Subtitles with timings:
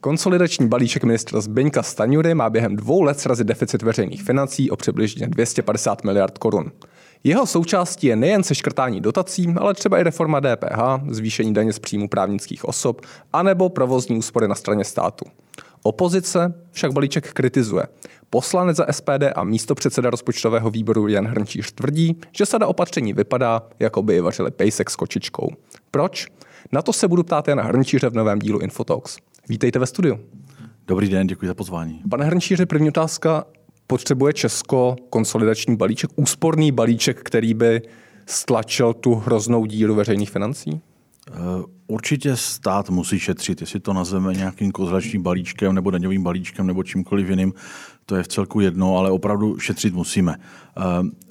[0.00, 5.26] Konsolidační balíček ministra Zbyňka Staňury má během dvou let srazit deficit veřejných financí o přibližně
[5.26, 6.72] 250 miliard korun.
[7.24, 10.78] Jeho součástí je nejen seškrtání dotací, ale třeba i reforma DPH,
[11.10, 13.00] zvýšení daně z příjmu právnických osob,
[13.32, 15.24] anebo provozní úspory na straně státu.
[15.82, 17.84] Opozice však balíček kritizuje.
[18.30, 23.62] Poslanec za SPD a místo předseda rozpočtového výboru Jan Hrnčíř tvrdí, že sada opatření vypadá,
[23.78, 25.48] jako by vařili pejsek s kočičkou.
[25.90, 26.28] Proč?
[26.72, 29.16] Na to se budu ptát Jana Hrnčíře v novém dílu Infotalks.
[29.50, 30.18] Vítejte ve studiu.
[30.86, 32.02] Dobrý den, děkuji za pozvání.
[32.10, 33.44] Pane Hrnčíře, první otázka.
[33.86, 37.82] Potřebuje Česko konsolidační balíček, úsporný balíček, který by
[38.26, 40.80] stlačil tu hroznou díru veřejných financí?
[41.28, 41.32] Eh,
[41.86, 47.28] určitě stát musí šetřit, jestli to nazveme nějakým kozlačním balíčkem nebo daňovým balíčkem nebo čímkoliv
[47.28, 47.52] jiným,
[48.10, 50.36] to je v celku jedno, ale opravdu šetřit musíme.
[50.36, 50.82] Eh,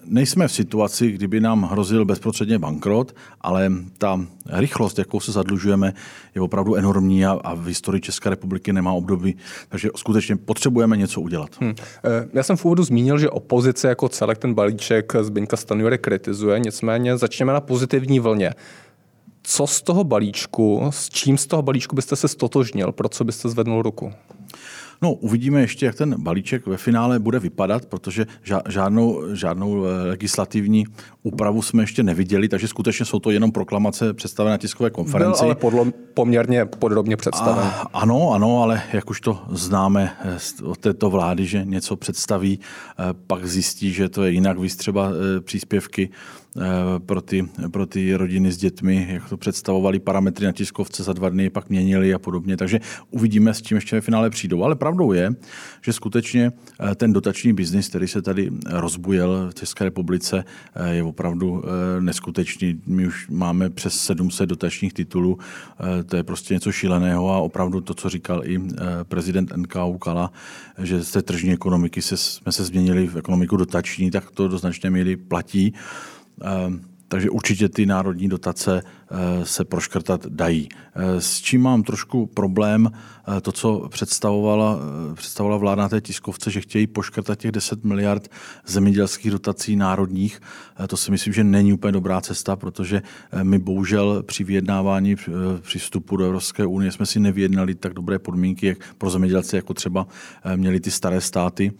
[0.05, 5.93] nejsme v situaci, kdyby nám hrozil bezprostředně bankrot, ale ta rychlost, jakou se zadlužujeme,
[6.35, 9.35] je opravdu enormní a, a v historii České republiky nemá období,
[9.69, 11.49] takže skutečně potřebujeme něco udělat.
[11.61, 11.75] Hmm.
[12.33, 17.17] Já jsem v úvodu zmínil, že opozice jako celek ten balíček Zbyňka Stanjury kritizuje, nicméně
[17.17, 18.53] začněme na pozitivní vlně
[19.43, 23.49] co z toho balíčku, s čím z toho balíčku byste se stotožnil, pro co byste
[23.49, 24.13] zvednul ruku?
[25.01, 28.25] No, uvidíme ještě, jak ten balíček ve finále bude vypadat, protože
[28.67, 30.85] žádnou, žádnou eh, legislativní
[31.23, 35.39] úpravu jsme ještě neviděli, takže skutečně jsou to jenom proklamace představené na tiskové konferenci.
[35.39, 37.65] Byl ale podlo, poměrně podrobně představen.
[37.65, 42.59] A, ano, ano, ale jak už to známe eh, od této vlády, že něco představí,
[42.59, 45.09] eh, pak zjistí, že to je jinak, víc třeba
[45.43, 46.09] příspěvky
[47.05, 51.29] pro ty, pro ty rodiny s dětmi, jak to představovali parametry na tiskovce za dva
[51.29, 52.57] dny, pak měnili a podobně.
[52.57, 52.79] Takže
[53.11, 54.63] uvidíme, s čím ještě ve finále přijdou.
[54.63, 55.35] Ale pravdou je,
[55.81, 60.43] že skutečně eh, ten dotační biznis, který se tady rozbujel v České republice,
[60.75, 62.81] eh, je opravdu eh, neskutečný.
[62.85, 65.37] My už máme přes 700 dotačních titulů,
[66.05, 68.61] to je prostě něco šíleného a opravdu to, co říkal i
[69.03, 70.31] prezident NKU Kala,
[70.77, 74.57] že z té tržní ekonomiky se, jsme se změnili v ekonomiku dotační, tak to do
[74.57, 75.73] značné míry platí.
[77.07, 78.81] Takže určitě ty národní dotace
[79.43, 80.69] se proškrtat dají.
[80.95, 84.79] Eh, s čím mám trošku problém, eh, to, co představovala,
[85.13, 88.27] představovala vláda na té tiskovce, že chtějí poškrtat těch 10 miliard
[88.65, 90.41] zemědělských dotací národních,
[90.87, 93.01] to si myslím, že není úplně dobrá cesta, protože
[93.43, 95.15] my bohužel při vyjednávání
[95.61, 99.73] při vstupu do Evropské unie jsme si nevyjednali tak dobré podmínky jak pro zemědělce, jako
[99.73, 100.07] třeba
[100.55, 101.71] měli ty staré státy.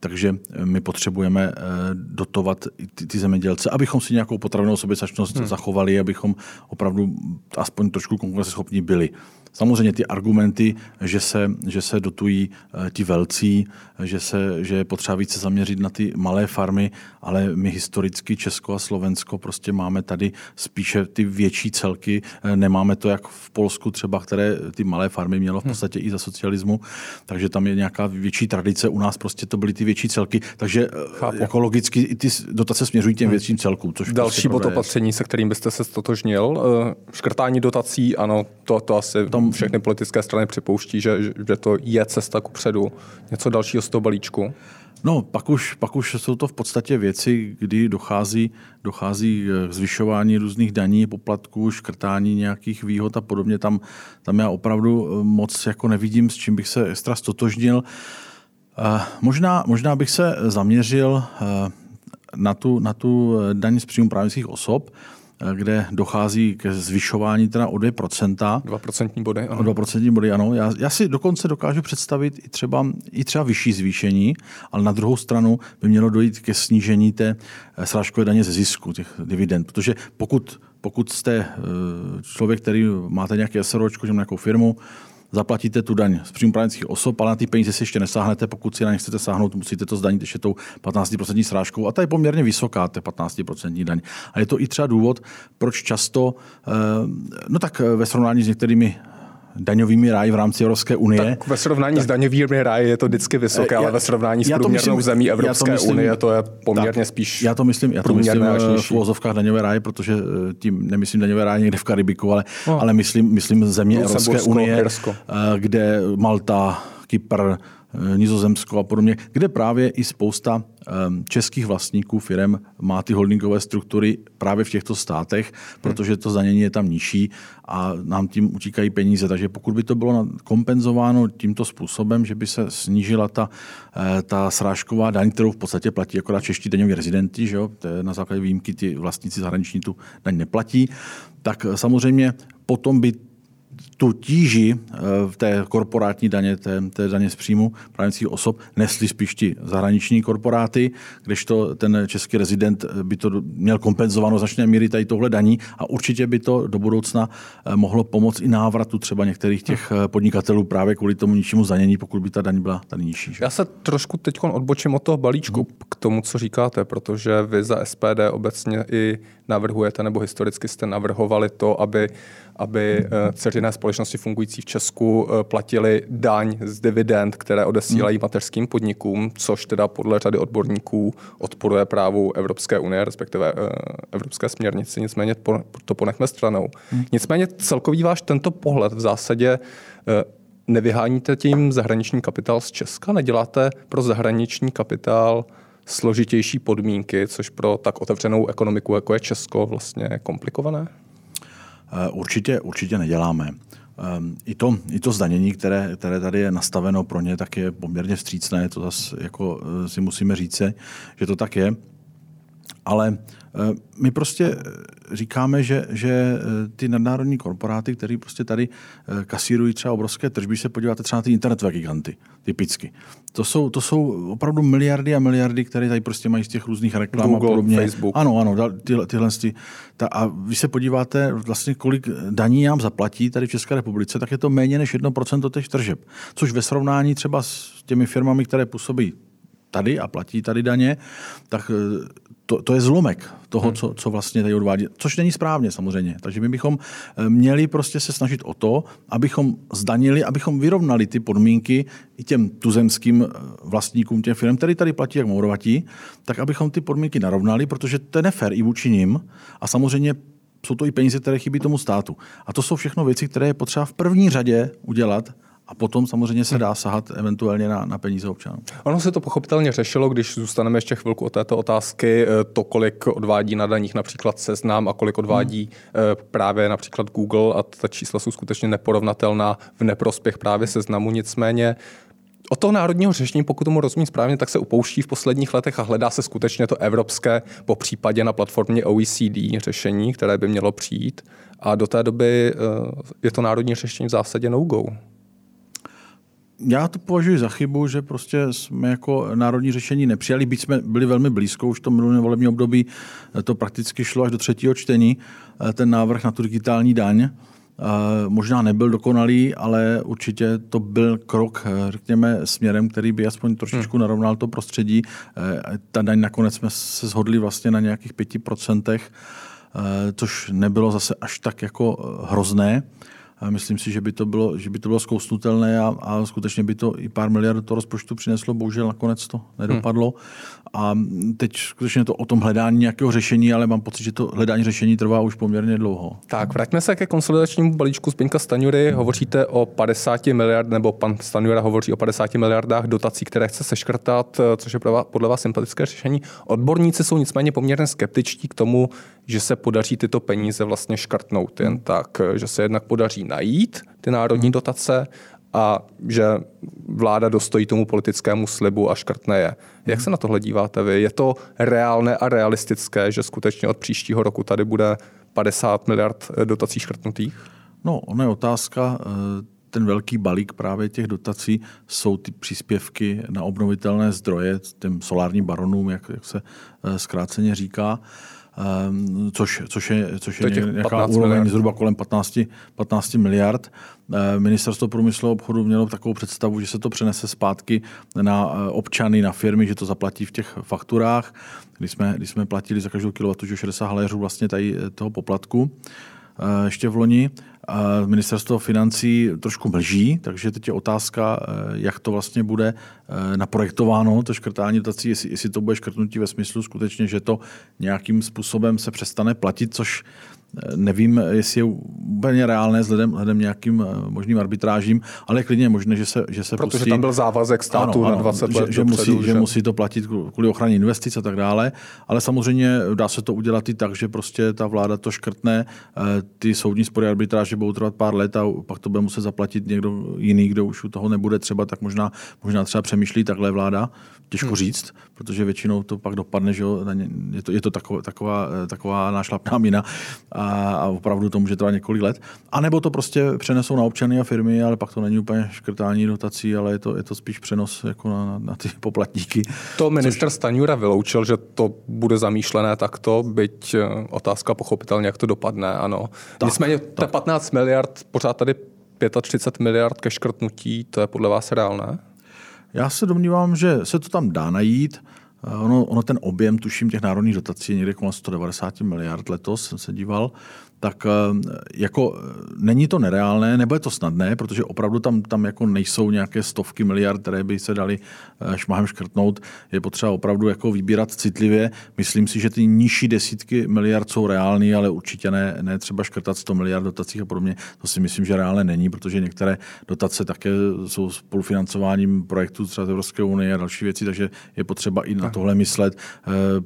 [0.00, 0.34] Takže
[0.64, 1.52] my potřebujeme
[1.94, 5.46] dotovat ty, ty zemědělce, abychom si nějakou potravinou soběstačnost hmm.
[5.46, 6.34] zachovali, abychom
[6.78, 7.14] opravdu
[7.56, 9.10] aspoň trošku konkurenceschopní byli.
[9.52, 13.66] Samozřejmě ty argumenty, že se, že se dotují eh, ti velcí,
[14.04, 16.90] že, se, že je potřeba více zaměřit na ty malé farmy,
[17.22, 22.22] ale my historicky Česko a Slovensko prostě máme tady spíše ty větší celky.
[22.42, 25.70] Eh, nemáme to jak v Polsku třeba, které ty malé farmy mělo v hmm.
[25.70, 26.80] podstatě i za socialismu,
[27.26, 28.88] takže tam je nějaká větší tradice.
[28.88, 31.36] U nás prostě to byly ty větší celky, takže eh, Chápu.
[31.36, 33.30] jako logicky i ty dotace směřují těm hmm.
[33.30, 33.94] větším celkům.
[33.94, 36.62] Což Další prostě bod opatření, se kterým byste se stotožnil,
[37.12, 42.06] škrtání dotací, ano, to, to asi Tom všechny politické strany připouští, že, že to je
[42.06, 42.92] cesta ku předu.
[43.30, 44.52] Něco dalšího z toho balíčku?
[45.04, 48.50] No, pak už, pak už jsou to v podstatě věci, kdy dochází,
[48.84, 53.58] dochází k zvyšování různých daní, poplatků, škrtání nějakých výhod a podobně.
[53.58, 53.80] Tam,
[54.22, 57.84] tam já opravdu moc jako nevidím, s čím bych se extra stotožnil.
[58.78, 61.70] Eh, možná, možná bych se zaměřil eh,
[62.36, 64.90] na tu, na tu daň z příjmu právnických osob,
[65.54, 68.62] kde dochází ke zvyšování teda o 2%.
[68.62, 69.60] 2% body, ano.
[69.60, 70.54] O 2% body, ano.
[70.54, 74.34] Já, já si dokonce dokážu představit i třeba, i třeba vyšší zvýšení,
[74.72, 77.36] ale na druhou stranu by mělo dojít ke snížení té
[77.76, 79.66] eh, srážkové daně ze zisku, těch dividend.
[79.66, 81.52] Protože pokud, pokud jste eh,
[82.22, 84.76] člověk, který máte nějaké SROčko, nějakou firmu,
[85.32, 88.46] zaplatíte tu daň z příjmu právnických osob, ale na ty peníze si ještě nesáhnete.
[88.46, 91.86] Pokud si na ně chcete sáhnout, musíte to zdanit ještě tou 15% srážkou.
[91.86, 94.00] A ta je poměrně vysoká, ta 15% daň.
[94.34, 95.20] A je to i třeba důvod,
[95.58, 96.34] proč často,
[96.66, 96.70] eh,
[97.48, 98.96] no tak ve srovnání s některými
[99.58, 101.36] daňovými ráji v rámci Evropské unie.
[101.38, 104.44] Tak ve srovnání tak, s daňovými ráji je to vždycky vysoké, já, ale ve srovnání
[104.44, 107.64] s průměrnou myslím, zemí Evropské to myslím, unie to je poměrně tak, spíš Já to
[107.64, 111.60] myslím, já to myslím eh, v uvozovkách daňové ráje, protože eh, tím nemyslím daňové ráje
[111.60, 112.80] někde v Karibiku, ale, no.
[112.80, 115.14] ale myslím, myslím země Evropské unie, Hersko.
[115.28, 117.56] Eh, kde Malta, Kypr,
[117.94, 123.60] Eh, Nizozemsko a podobně, kde právě i spousta ehm, českých vlastníků firm má ty holdingové
[123.60, 127.30] struktury právě v těchto státech, protože to zdanění je tam nižší
[127.68, 129.28] a nám tím utíkají peníze.
[129.28, 133.48] Takže pokud by to bylo kompenzováno tímto způsobem, že by se snížila ta,
[133.96, 137.70] eh, ta srážková daň, kterou v podstatě platí akorát čeští daňoví rezidenti, že jo?
[138.02, 140.88] na základě výjimky ty vlastníci zahraniční tu daň neplatí,
[141.42, 142.34] tak samozřejmě
[142.66, 143.12] potom by
[143.98, 144.78] tu tíži
[145.30, 150.22] v té korporátní daně, té, té daně z příjmu právnických osob nesli spíš ti zahraniční
[150.22, 150.90] korporáty,
[151.24, 156.26] kdežto ten český rezident by to měl kompenzováno značné míry tady tohle daní a určitě
[156.26, 157.28] by to do budoucna
[157.74, 162.30] mohlo pomoct i návratu třeba některých těch podnikatelů právě kvůli tomu ničemu zdanění, pokud by
[162.30, 163.32] ta daň byla tady nižší.
[163.40, 165.78] Já se trošku teď odbočím od toho balíčku hmm.
[165.98, 169.18] K tomu, co říkáte, protože vy za SPD obecně i
[169.48, 172.08] navrhujete, nebo historicky jste navrhovali to, aby,
[172.56, 178.22] aby eh, ceřiné společnosti fungující v Česku eh, platili daň z dividend, které odesílají hmm.
[178.22, 183.68] mateřským podnikům, což teda podle řady odborníků odporuje právu Evropské unie, respektive eh,
[184.12, 185.34] Evropské směrnici, nicméně
[185.84, 186.68] to ponechme stranou.
[186.90, 187.04] Hmm.
[187.12, 189.58] Nicméně celkový váš tento pohled v zásadě
[190.68, 193.12] nevyháníte tím zahraniční kapitál z Česka?
[193.12, 195.44] Neděláte pro zahraniční kapitál
[195.88, 200.88] složitější podmínky, což pro tak otevřenou ekonomiku, jako je Česko, vlastně komplikované?
[201.92, 203.50] Eh, určitě, určitě neděláme.
[203.98, 207.72] Ehm, I to, I to zdanění, které, které tady je nastaveno pro ně, tak je
[207.72, 208.68] poměrně vstřícné.
[208.68, 210.62] To zase jako eh, si musíme říct,
[211.16, 211.74] že to tak je.
[212.84, 213.18] Ale
[213.54, 218.68] Eh, my prostě eh, říkáme, že, že eh, ty nadnárodní korporáty, které prostě tady
[219.24, 222.92] kasírují třeba obrovské tržby, se podíváte třeba na ty internetové giganty, typicky.
[223.32, 226.94] To jsou, to jsou opravdu miliardy a miliardy, které tady prostě mají z těch různých
[226.94, 227.76] reklam Google, a podobně.
[227.76, 228.12] Facebook.
[228.16, 229.54] Ano, ano, tyhle, tyhle ty,
[229.96, 234.30] ta, a vy se podíváte vlastně, kolik daní nám zaplatí tady v České republice, tak
[234.30, 236.04] je to méně než 1% těch tržeb.
[236.34, 239.12] Což ve srovnání třeba s těmi firmami, které působí
[239.70, 240.96] tady a platí tady daně,
[241.48, 241.70] tak
[242.48, 243.74] to, to je zlomek toho, hmm.
[243.76, 246.16] co, co vlastně tady odvádí, což není správně samozřejmě.
[246.20, 246.78] Takže my bychom
[247.16, 251.84] eh, měli prostě se snažit o to, abychom zdanili, abychom vyrovnali ty podmínky
[252.16, 255.84] i těm tuzemským eh, vlastníkům těch firm, který tady platí jak mourovatí,
[256.24, 259.20] tak abychom ty podmínky narovnali, protože to je nefér i vůči nim
[259.60, 260.14] a samozřejmě
[260.66, 262.16] jsou to i peníze, které chybí tomu státu.
[262.46, 265.34] A to jsou všechno věci, které je potřeba v první řadě udělat,
[265.68, 268.56] a potom samozřejmě se dá sahat eventuálně na, na peníze občanů.
[268.84, 273.06] Ono se to pochopitelně řešilo, když zůstaneme ještě chvilku o této otázky, eh, to, kolik
[273.06, 276.04] odvádí na daních například seznám a kolik odvádí hmm.
[276.30, 281.10] právě například Google a ta čísla jsou skutečně neporovnatelná v neprospěch právě seznamu.
[281.10, 281.76] Nicméně
[282.50, 285.82] o toho národního řešení, pokud tomu rozumím správně, tak se upouští v posledních letech a
[285.82, 291.20] hledá se skutečně to evropské, po případě na platformě OECD řešení, které by mělo přijít.
[291.60, 292.58] A do té doby eh,
[293.22, 294.84] je to národní řešení v zásadě no-go
[296.66, 301.06] já to považuji za chybu, že prostě jsme jako národní řešení nepřijali, byť jsme byli
[301.06, 302.86] velmi blízko, už to minulé volební období
[303.34, 305.18] eh, to prakticky šlo až do třetího čtení,
[305.68, 307.20] eh, ten návrh na tu digitální daň.
[307.20, 307.30] Eh,
[308.28, 314.00] možná nebyl dokonalý, ale určitě to byl krok, řekněme, směrem, který by aspoň trošičku hmm.
[314.00, 315.02] narovnal to prostředí.
[315.90, 319.12] Ta daň nakonec jsme se shodli vlastně na nějakých pěti procentech,
[320.14, 322.82] což nebylo zase až tak jako hrozné.
[323.50, 326.74] Myslím si, že by to bylo, že by to bylo zkousnutelné a, a skutečně by
[326.74, 328.54] to i pár miliard do rozpočtu přineslo.
[328.54, 330.14] Bohužel nakonec to nedopadlo.
[330.16, 330.82] Hmm.
[330.82, 330.94] A
[331.36, 334.96] teď skutečně to o tom hledání nějakého řešení, ale mám pocit, že to hledání řešení
[334.96, 336.16] trvá už poměrně dlouho.
[336.26, 338.90] Tak, vraťme se ke konsolidačnímu balíčku Zbyňka Staňury.
[338.90, 344.40] Hovoříte o 50 miliard, nebo pan Staňura hovoří o 50 miliardách dotací, které chce seškrtat,
[344.56, 344.80] což je
[345.10, 346.22] podle vás sympatické řešení.
[346.46, 348.88] Odborníci jsou nicméně poměrně skeptičtí k tomu,
[349.28, 354.10] že se podaří tyto peníze vlastně škrtnout jen tak, že se jednak podaří najít ty
[354.10, 354.52] národní hmm.
[354.52, 355.06] dotace
[355.52, 356.24] a že
[356.88, 359.56] vláda dostojí tomu politickému slibu a škrtne je.
[359.86, 360.04] Jak hmm.
[360.04, 361.02] se na tohle díváte vy?
[361.02, 364.96] Je to reálné a realistické, že skutečně od příštího roku tady bude
[365.32, 367.34] 50 miliard dotací škrtnutých?
[367.84, 369.06] No, ono je otázka, eh,
[369.70, 375.90] ten velký balík právě těch dotací jsou ty příspěvky na obnovitelné zdroje, těm solárním baronům,
[375.90, 376.42] jak, jak se
[376.84, 378.00] eh, zkráceně říká.
[378.58, 381.48] Ehm, což, což je, což je nějaká úroveň miliard.
[381.48, 382.38] zhruba kolem 15,
[382.74, 383.72] 15 miliard.
[384.12, 387.82] Ehm, Ministerstvo průmyslu a obchodu mělo takovou představu, že se to přenese zpátky
[388.22, 391.34] na eh, občany, na firmy, že to zaplatí v těch fakturách,
[391.78, 395.70] kdy jsme, kdy jsme platili za každou kilowattu 60 haléřů vlastně tady eh, toho poplatku
[396.38, 397.30] eh, ještě v loni.
[398.06, 404.22] Ministerstvo financí trošku mlží, takže teď je otázka, eh, jak to vlastně bude eh, naprojektováno,
[404.22, 407.38] to škrtání dotací, jestli, jestli to bude škrtnutí ve smyslu skutečně, že to
[407.80, 410.04] nějakým způsobem se přestane platit, což
[410.76, 415.96] Nevím, jestli je úplně reálné vzhledem, vzhledem nějakým eh, možným arbitrážím, ale klidně je možné,
[415.96, 416.90] že se, že se Protože pustí.
[416.90, 419.26] tam byl závazek státu ano, na 20 ano, let že, musí, že...
[419.26, 421.72] že musí to platit kvůli ochraně investic a tak dále,
[422.08, 426.00] ale samozřejmě dá se to udělat i tak, že prostě ta vláda to škrtne, eh,
[426.38, 430.14] ty soudní spory arbitráže budou trvat pár let a pak to bude muset zaplatit někdo
[430.18, 432.12] jiný, kdo už u toho nebude třeba, tak možná,
[432.44, 433.90] možná třeba přemýšlí takhle vláda,
[434.28, 434.56] těžko hmm.
[434.56, 436.64] říct, protože většinou to pak dopadne, že
[437.30, 439.84] je to, je to taková, taková, taková nášlapná mina
[440.32, 442.20] a, a opravdu to může trvat několik let.
[442.52, 446.06] A nebo to prostě přenesou na občany a firmy, ale pak to není úplně škrtání
[446.06, 449.42] dotací, ale je to, je to spíš přenos jako na, na ty poplatníky.
[449.78, 450.34] To minister což...
[450.34, 456.06] Staňura vyloučil, že to bude zamýšlené takto, byť eh, otázka pochopitelně, jak to dopadne, ano.
[456.38, 457.10] Tak, Nicméně tak.
[457.10, 458.54] 15 miliard, pořád tady
[459.22, 461.98] 35 miliard ke škrtnutí, to je podle vás reálné?
[462.74, 465.04] Já se domnívám, že se to tam dá najít.
[465.46, 469.68] Eh, ono, ono ten objem, tuším, těch národních dotací je někde kolem 190 miliard letos,
[469.68, 470.30] jsem se díval
[470.80, 471.10] tak eh,
[471.74, 476.10] jako eh, není to nereálné, nebo je to snadné, protože opravdu tam, tam jako nejsou
[476.10, 477.98] nějaké stovky miliard, které by se dali
[478.40, 479.40] eh, šmahem škrtnout.
[479.72, 481.70] Je potřeba opravdu jako vybírat citlivě.
[481.96, 486.38] Myslím si, že ty nižší desítky miliard jsou reálné, ale určitě ne, ne třeba škrtat
[486.38, 487.56] 100 miliard dotacích a podobně.
[487.78, 489.58] To si myslím, že reálné není, protože některé
[489.88, 490.50] dotace také
[490.86, 495.30] jsou spolufinancováním projektů třeba z Evropské unie a další věci, takže je potřeba i na
[495.30, 495.98] tohle myslet.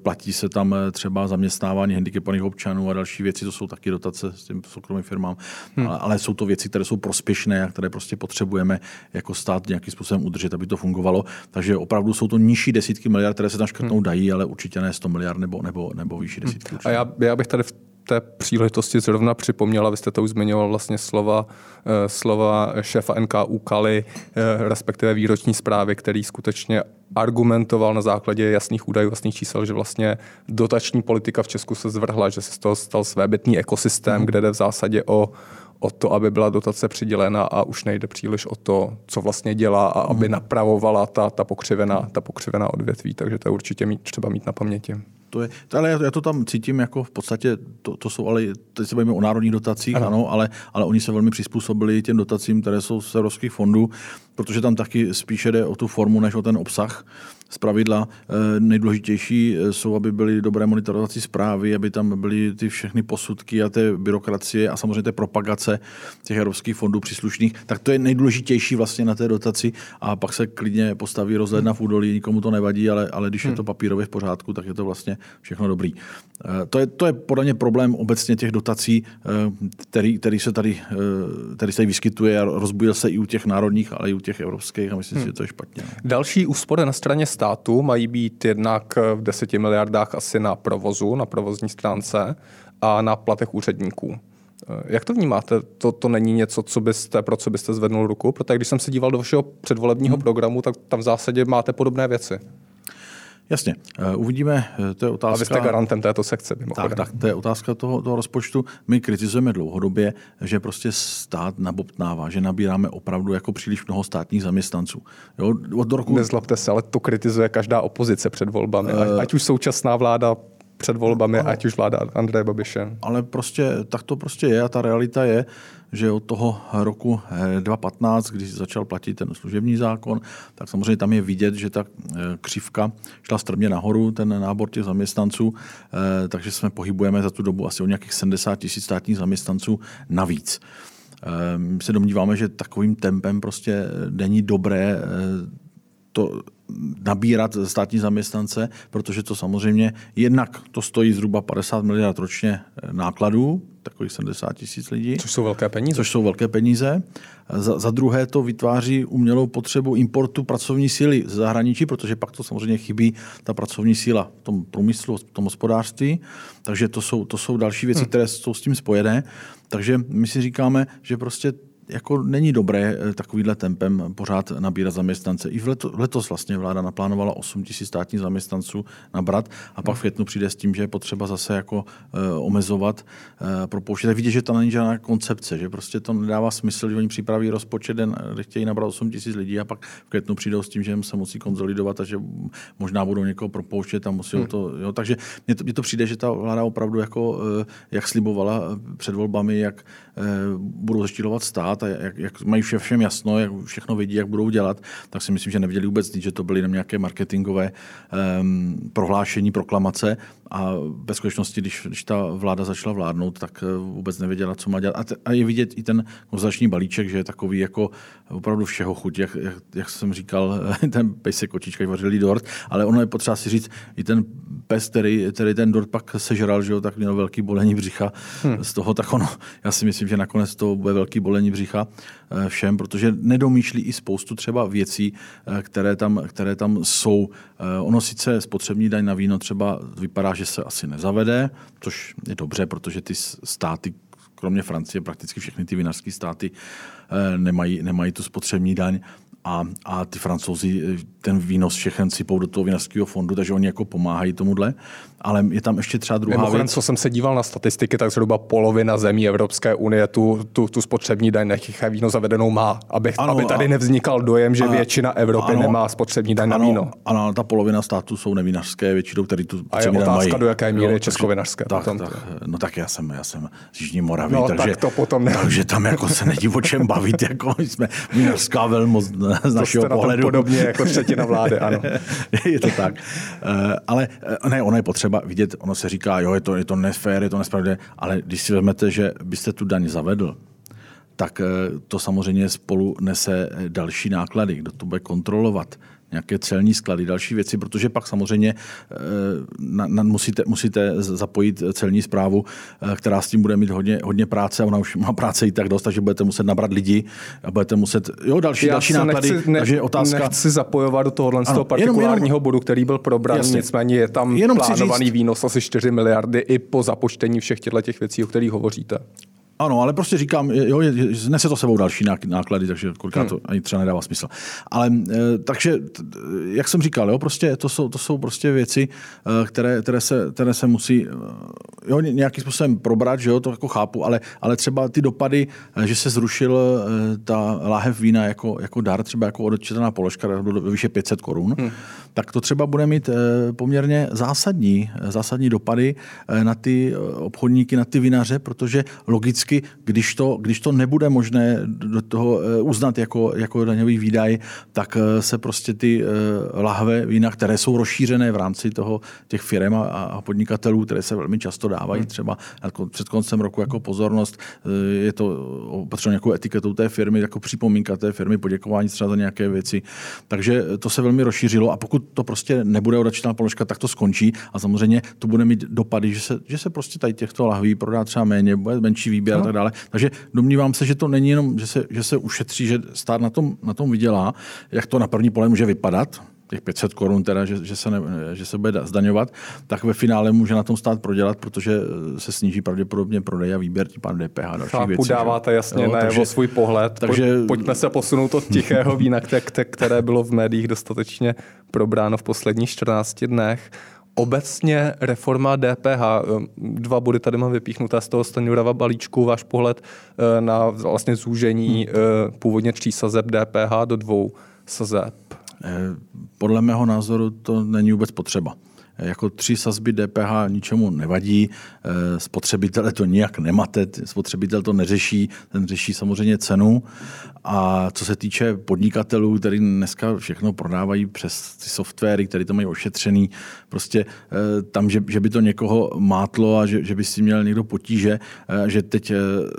[0.03, 4.33] Platí se tam třeba zaměstnávání handicapovaných občanů a další věci, to jsou taky dotace dotace
[4.37, 5.37] s těm soukromým firmám,
[5.77, 5.87] hmm.
[5.87, 8.81] ale, ale jsou to věci, které jsou prospěšné a které prostě potřebujeme
[9.13, 11.25] jako stát nějakým způsobem udržet, aby to fungovalo.
[11.51, 14.03] Takže opravdu jsou to nižší desítky miliard, které se tam škrtnout hmm.
[14.03, 16.47] dají, ale určitě ne 100 miliard nebo, nebo, nebo vyšší hmm.
[16.47, 16.71] desítky.
[16.71, 16.81] Hmm.
[16.85, 17.73] A já, já bych tady v
[18.05, 21.47] té příležitosti zrovna připomněla, vy jste to už zmiňoval vlastně slova,
[21.87, 26.83] eh, slova šéfa NKU Kali, eh, respektive výroční zprávy, který skutečně
[27.15, 30.19] argumentoval na základě jasných údajů, jasných čísel, že vlastně
[30.49, 34.27] dotační politika v Česku se zvrhla, že se z toho stal svébytný ekosystém, mm.
[34.27, 35.31] kde jde v zásadě o,
[35.79, 39.87] o to, aby byla dotace přidělena a už nejde příliš o to, co vlastně dělá
[39.87, 40.33] a aby mm.
[40.33, 43.15] napravovala ta, ta, pokřivená, ta pokřivená odvětví.
[43.15, 44.95] Takže to je určitě mít, třeba mít na paměti.
[45.33, 48.43] To je, ale já, já to tam cítím jako v podstatě, to, to jsou ale,
[48.73, 52.17] teď se bavíme o národních dotacích, ano, ano ale, ale oni se velmi přizpůsobili těm
[52.17, 53.91] dotacím, které jsou z evropských fondů,
[54.35, 57.05] protože tam taky spíše jde o tu formu, než o ten obsah
[57.53, 58.09] z pravidla.
[58.09, 63.63] Eh, nejdůležitější eh, jsou, aby byly dobré monitorovací zprávy, aby tam byly ty všechny posudky
[63.63, 65.81] a té byrokracie a samozřejmě té propagace
[66.25, 67.53] těch evropských fondů příslušných.
[67.67, 71.81] Tak to je nejdůležitější vlastně na té dotaci a pak se klidně postaví rozhledna v
[71.81, 73.57] údolí, nikomu to nevadí, ale, ale když je hmm.
[73.57, 75.95] to papírově v pořádku, tak je to vlastně všechno dobrý.
[75.95, 79.05] Eh, to je, to je podle mě problém obecně těch dotací,
[79.77, 80.81] který, který se tady,
[81.57, 84.41] který se tady vyskytuje a rozbujil se i u těch národních, ale i u těch
[84.41, 85.29] evropských a myslím si, hmm.
[85.29, 85.83] že to je špatně.
[86.05, 91.27] Další úspory na straně státu mají být jednak v 10 miliardách asi na provozu, na
[91.27, 92.37] provozní stránce
[92.81, 94.19] a na platech úředníků.
[94.87, 95.61] Jak to vnímáte?
[95.63, 98.33] To, to není něco, co byste, pro co byste zvednul ruku?
[98.33, 100.23] Protože když jsem se díval do vašeho předvolebního hmm.
[100.23, 102.39] programu, tak tam v zásadě máte podobné věci.
[103.53, 103.75] Jasně,
[104.15, 105.35] uh, uvidíme, eh, to je otázka...
[105.35, 108.65] A vy jste garantem této sekce, Tak, tak, to je otázka toho, toho rozpočtu.
[108.89, 115.03] My kritizujeme dlouhodobě, že prostě stát nabobtnává, že nabíráme opravdu jako příliš mnoho státních zaměstnanců.
[115.39, 116.17] Jo, od roku...
[116.17, 118.93] Nezlobte se, ale to kritizuje každá opozice před volbami.
[118.93, 120.37] Uh, ať už současná vláda
[120.83, 122.99] před volbami, ano, ať už vláda Andreje Babiše.
[123.03, 125.47] Ale prostě tak to prostě je a ta realita je,
[125.93, 127.21] že od toho roku
[127.61, 130.21] 2015, eh, když začal platit ten služební zákon,
[130.55, 134.85] tak samozřejmě tam je vidět, že ta eh, křivka šla strmě nahoru, ten nábor těch
[134.85, 139.81] zaměstnanců, eh, takže jsme pohybujeme za tu dobu asi o nějakých 70 tisíc státních zaměstnanců
[140.09, 140.61] navíc.
[141.57, 144.99] My se domníváme, že takovým tempem prostě není dobré
[146.13, 146.43] to
[147.05, 152.61] nabírat státní zaměstnance, protože to samozřejmě jednak to stojí zhruba 50 miliard ročně
[152.93, 155.17] nákladů, takových 70 tisíc lidí.
[155.17, 155.97] Což jsou velké peníze.
[155.97, 157.03] Což jsou velké peníze.
[157.49, 162.43] Za, za druhé to vytváří umělou potřebu importu pracovní síly z zahraničí, protože pak to
[162.43, 163.15] samozřejmě chybí
[163.45, 166.21] ta pracovní síla v tom průmyslu, v tom hospodářství.
[166.63, 168.09] Takže to jsou, to jsou další věci, hmm.
[168.09, 169.23] které jsou s tím spojené.
[169.69, 171.53] Takže my si říkáme, že prostě
[171.89, 175.49] jako není dobré eh, takovýhle tempem pořád nabírat zaměstnance.
[175.51, 178.85] I v leto, letos vlastně vláda naplánovala 8 tisíc státních zaměstnanců
[179.15, 183.07] nabrat a pak v květnu přijde s tím, že je potřeba zase jako uh, omezovat,
[183.41, 184.07] uh, propouštět.
[184.07, 187.51] Tak vidět, že to není žádná koncepce, že prostě to nedává smysl, že oni připraví
[187.51, 190.83] rozpočet, den, kde chtějí nabrat 8 tisíc lidí a pak v květnu přijdou s tím,
[190.83, 192.17] že se musí konzolidovat a že
[192.79, 194.47] možná budou někoho propouštět a musí hmm.
[194.47, 194.79] to.
[194.79, 194.93] Jo.
[194.93, 197.41] Takže mně to, mně to přijde, že ta vláda opravdu jako,
[197.91, 199.85] jak slibovala před volbami, jak
[200.59, 204.51] budou zeštílovat stát, a jak, jak mají vše všem jasno, jak všechno vidí, jak budou
[204.51, 207.73] dělat, tak si myslím, že neviděli vůbec nic, že to byly jenom nějaké marketingové
[208.41, 210.17] um, prohlášení, proklamace
[210.53, 210.73] a
[211.05, 214.97] ve skutečnosti, když, když ta vláda začala vládnout, tak eh, vůbec nevěděla, co má dělat.
[214.97, 217.91] A, te, a je vidět i ten konzační balíček, že je takový jako
[218.31, 223.01] opravdu všeho chuť, jak, jak, jak jsem říkal, ten pejsek kočička, vařilý dort, ale ono
[223.01, 224.25] je potřeba si říct, i ten
[224.67, 228.13] pes, který, který ten dort pak sežral, že jo, tak měl velký bolení břicha.
[228.43, 228.65] Hmm.
[228.65, 229.29] Z toho tak ono,
[229.65, 233.93] já si myslím, že nakonec to bude velký bolení břicha eh, všem, protože nedomýšlí i
[233.93, 235.13] spoustu třeba věcí,
[235.47, 237.29] eh, které tam, které tam jsou.
[237.81, 242.67] Ono sice spotřební daň na víno třeba vypadá, že se asi nezavede, což je dobře,
[242.67, 243.95] protože ty státy,
[244.35, 246.51] kromě Francie, prakticky všechny ty vinařské státy
[247.37, 249.01] nemají, nemají tu spotřební daň
[249.45, 253.67] a, a ty francouzi eh, ten výnos všechen sypou do toho vinařského fondu, takže oni
[253.67, 254.75] jako pomáhají tomuhle.
[255.25, 256.73] Ale je tam ještě třeba druhá Mimochodem, věc.
[256.73, 260.83] co jsem se díval na statistiky, tak zhruba polovina zemí Evropské unie tu, tu, tu
[260.83, 265.11] spotřební daň nechyché víno zavedenou má, aby, ano, aby tady nevznikal dojem, že a, většina
[265.11, 266.91] Evropy ano, nemá spotřební daň ano, na víno.
[267.05, 270.31] Ano, ta polovina států jsou nevinařské, většinou tady tu A je otázka, mají.
[270.39, 271.65] do jaké míry je českovinařské.
[271.69, 274.91] Tak, tak, no tak já jsem, já jsem z Jižní Moravy, no, takže, tak to
[274.91, 275.33] potom ne.
[275.43, 279.11] takže tam jako se nedí o čem bavit, jako jsme vinařská velmoc
[279.45, 280.23] z našeho pohledu.
[280.23, 281.81] podobně jako třetina vlády, ano.
[282.45, 282.95] je to tak.
[283.43, 284.09] Eh, ale
[284.45, 287.23] eh, ne, ono je potřeba vidět, ono se říká, jo, je to, je to nefér,
[287.23, 290.37] je to nespravedlivé, ale když si vezmete, že byste tu daň zavedl,
[291.17, 291.45] tak eh,
[291.89, 294.55] to samozřejmě spolu nese další náklady.
[294.55, 295.77] Kdo to bude kontrolovat?
[296.13, 298.55] Nějaké celní sklady, další věci, protože pak samozřejmě
[298.91, 298.97] eh,
[299.59, 302.45] na, na, musíte, musíte zapojit celní zprávu,
[302.83, 305.53] eh, která s tím bude mít hodně, hodně práce a ona už má práce i
[305.53, 307.05] tak dost, takže budete muset nabrat lidi
[307.45, 309.33] a budete muset, jo, další, Já další náklady.
[309.33, 310.19] Nechci, ne, takže otázka...
[310.19, 314.09] Nechci zapojovat do tohohle ano, toho partikulárního jenom, bodu, který byl probran, jasně, nicméně je
[314.09, 318.25] tam jenom plánovaný říct, výnos asi 4 miliardy i po započtení všech těchto těch věcí,
[318.25, 318.99] o kterých hovoříte.
[319.63, 320.81] Ano, ale prostě říkám, jo,
[321.29, 323.45] nese to sebou další náklady, takže kolikrát to hmm.
[323.45, 324.29] ani třeba nedává smysl.
[324.71, 325.79] Ale eh, takže,
[326.45, 330.31] jak jsem říkal, jo, prostě to jsou, to jsou prostě věci, eh, které, které, se,
[330.35, 331.13] které se musí eh,
[331.87, 335.47] jo, nějakým způsobem probrat, že jo, to jako chápu, ale, ale třeba ty dopady,
[335.85, 336.59] že se zrušil
[337.25, 341.71] ta láhev vína jako, jako dar, třeba jako odečtená položka ve výše 500 korun, hmm.
[342.15, 343.11] Tak to třeba bude mít
[343.57, 345.95] poměrně zásadní, zásadní dopady
[346.43, 352.03] na ty obchodníky, na ty vinaře, protože logicky když to, když to nebude možné do
[352.03, 354.39] toho eh, uznat jako, jako daňový výdaj,
[354.73, 356.07] tak eh, se prostě ty eh,
[356.63, 361.17] lahve vína, které jsou rozšířené v rámci toho těch firm a, a podnikatelů, které se
[361.17, 362.09] velmi často dávají hmm.
[362.09, 362.39] třeba
[362.91, 364.39] před koncem roku jako pozornost,
[365.01, 365.27] je to
[365.69, 369.83] opatřeno nějakou etiketou té firmy, jako připomínka té firmy, poděkování třeba za nějaké věci.
[370.29, 374.33] Takže to se velmi rozšířilo a pokud to prostě nebude odečtená položka, tak to skončí
[374.53, 378.05] a samozřejmě to bude mít dopady, že se, že se prostě tady těchto lahví prodá
[378.05, 379.43] třeba méně, bude menší výběr no.
[379.43, 379.73] a tak dále.
[379.91, 383.31] Takže domnívám se, že to není jenom, že se, že se ušetří, že stát na
[383.31, 384.35] tom, na tom vydělá,
[384.73, 387.99] jak to na první pohled může vypadat, těch 500 korun, teda, že, že, se ne,
[388.33, 389.33] že se bude zdaňovat,
[389.67, 391.81] tak ve finále může na tom stát prodělat, protože
[392.19, 395.09] se sníží pravděpodobně prodej a výběr, tím pán DPH a další Chápu, věci.
[395.09, 395.55] dáváte že?
[395.55, 396.93] jasně jo, najevo svůj pohled.
[396.99, 397.47] Takže...
[397.49, 399.21] Pojďme se posunout od tichého vína,
[399.71, 401.35] které bylo v médiích dostatečně
[401.71, 403.71] probráno v posledních 14 dnech.
[404.15, 409.83] Obecně reforma DPH, eh, dva body tady mám vypíchnuté z toho Stanjurava balíčku, váš pohled
[409.83, 411.97] eh, na vlastně zúžení hmm.
[411.97, 414.33] Eh, původně tří sazeb DPH do dvou
[414.67, 415.15] sazeb.
[416.39, 418.55] Podle mého názoru to není vůbec potřeba.
[418.99, 421.51] Jako tři sazby DPH ničemu nevadí,
[422.19, 426.83] spotřebitele to nijak nemate, spotřebitel to neřeší, ten řeší samozřejmě cenu
[427.45, 432.67] a co se týče podnikatelů, který dneska všechno prodávají přes ty softwary, které to mají
[432.67, 433.31] ošetřený,
[433.69, 437.45] prostě eh, tam, že, že by to někoho mátlo a že, že by si měl
[437.45, 439.17] někdo potíže, eh, že teď eh,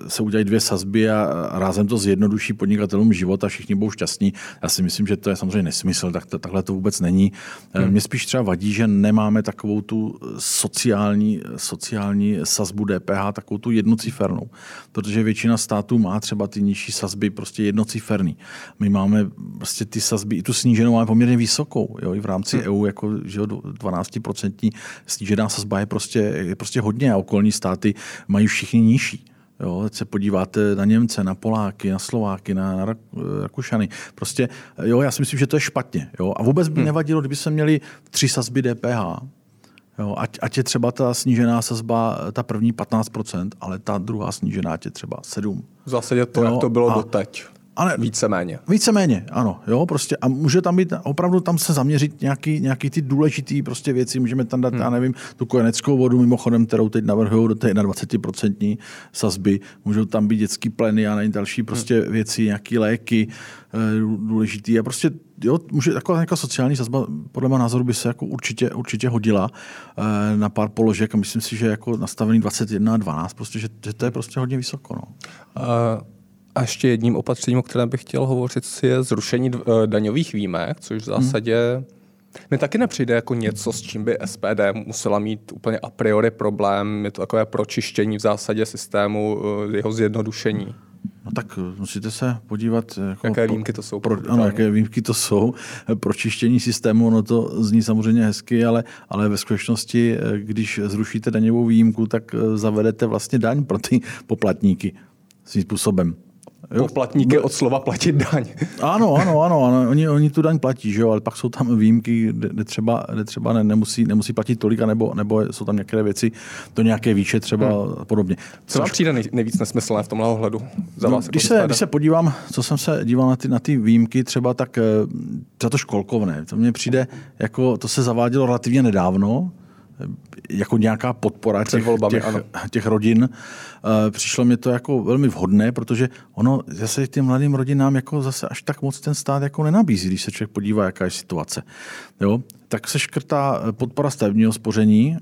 [0.08, 4.34] se udělají dvě sazby a rázem to zjednoduší podnikatelům život a všichni budou šťastní.
[4.64, 7.32] Já si myslím, že to je samozřejmě nesmysl, tak to, takhle to vůbec není.
[7.74, 7.88] Hmm.
[7.92, 8.88] Mně spíš třeba vadí, že
[9.34, 14.50] nemáme takovou tu sociální, sociální sazbu DPH, takovou tu jednocifernou,
[14.92, 18.38] protože většina států má třeba ty nižší sazby prostě jednociferný.
[18.80, 19.26] My máme
[19.58, 21.98] vlastně ty sazby, i tu sníženou máme poměrně vysokou.
[22.02, 22.14] Jo?
[22.14, 22.68] I v rámci hmm.
[22.68, 24.72] EU jako že 12%
[25.08, 27.94] snížená sazba je prostě, je prostě hodně a okolní státy
[28.28, 29.33] mají všichni nižší.
[29.64, 32.96] Jo, teď se podíváte na Němce, na Poláky, na Slováky, na, na
[33.42, 33.90] Rakušany.
[34.16, 34.50] Prostě,
[34.84, 36.10] jo, já si myslím, že to je špatně.
[36.20, 36.34] Jo.
[36.38, 36.86] A vůbec by hmm.
[36.86, 39.24] nevadilo, kdyby se měli tři sazby DPH,
[40.00, 44.78] Jo, ať, ať je třeba ta snížená sazba, ta první 15%, ale ta druhá snížená
[44.86, 45.62] je třeba 7%.
[45.86, 47.46] V zásadě to, jo, jak to bylo a, doteď.
[47.76, 48.60] Ale víceméně.
[48.68, 49.60] Víceméně, ano.
[49.68, 50.18] Jo, prostě.
[50.18, 54.20] A může tam být, opravdu tam se zaměřit nějaký, nějaký ty důležité prostě věci.
[54.20, 54.82] Můžeme tam dát, hmm.
[54.82, 58.78] já nevím, tu kojeneckou vodu, mimochodem, kterou teď navrhují do té 21%
[59.12, 59.60] sazby.
[59.86, 62.12] Můžou tam být dětský pleny a další prostě hmm.
[62.12, 63.28] věci, nějaké léky
[63.74, 64.80] eh, důležitý.
[64.80, 65.12] A prostě
[65.44, 69.50] jo, může, taková nějaká sociální sazba, podle mého názoru by se jako určitě, určitě hodila
[69.98, 73.68] eh, na pár položek a myslím si, že jako nastavený 21 a 12, prostě, že,
[73.86, 74.96] že to je prostě hodně vysoko.
[74.96, 75.02] No.
[75.64, 76.13] Uh...
[76.56, 81.02] A ještě jedním opatřením, o kterém bych chtěl hovořit, je zrušení eh, daňových výjimek, což
[81.02, 81.84] v zásadě
[82.50, 87.06] Mně taky nepřijde jako něco, s čím by SPD musela mít úplně a priori problém.
[87.06, 90.76] Je to takové pročištění v zásadě systému, eh, jeho zjednodušení.
[91.26, 93.00] No tak eh, musíte se podívat.
[93.10, 94.00] Jako jaké výjimky to jsou?
[94.00, 95.54] Pro, ano, jaké výjimky to jsou.
[96.00, 101.66] Pro čištění systému, no to zní samozřejmě hezky, ale, ale ve skutečnosti, když zrušíte daňovou
[101.66, 104.96] výjimku, tak zavedete vlastně daň pro ty poplatníky
[105.46, 106.16] svým způsobem.
[106.78, 108.46] Poplatníky od slova platit daň.
[108.82, 109.90] Ano, ano, ano, ano.
[109.90, 111.12] Oni, oni tu daň platí, že jo?
[111.12, 115.14] ale pak jsou tam výjimky, kde třeba, kde třeba ne, nemusí, nemusí platit tolik, nebo,
[115.16, 116.32] nebo jsou tam některé věci,
[116.74, 117.94] to nějaké výše třeba hmm.
[117.98, 118.36] a podobně.
[118.66, 120.62] Co vám přijde nejvíc nesmyslné v tomhle ohledu?
[120.98, 123.48] Za no, vás, když, jako se, když se podívám, co jsem se díval na ty,
[123.48, 124.82] na ty výjimky, třeba tak eh,
[125.64, 127.08] za to školkovné, to mně přijde,
[127.40, 129.52] jako to se zavádělo relativně nedávno,
[130.50, 132.40] jako nějaká podpora těch, volbami, těch, ano.
[132.72, 133.30] těch rodin.
[133.30, 138.48] Eh, přišlo mi to jako velmi vhodné, protože ono zase těm mladým rodinám jako zase
[138.48, 141.64] až tak moc ten stát jako nenabízí, když se člověk podívá, jaká je situace.
[142.22, 142.40] Jo?
[142.68, 145.18] Tak se škrtá podpora stavebního spoření,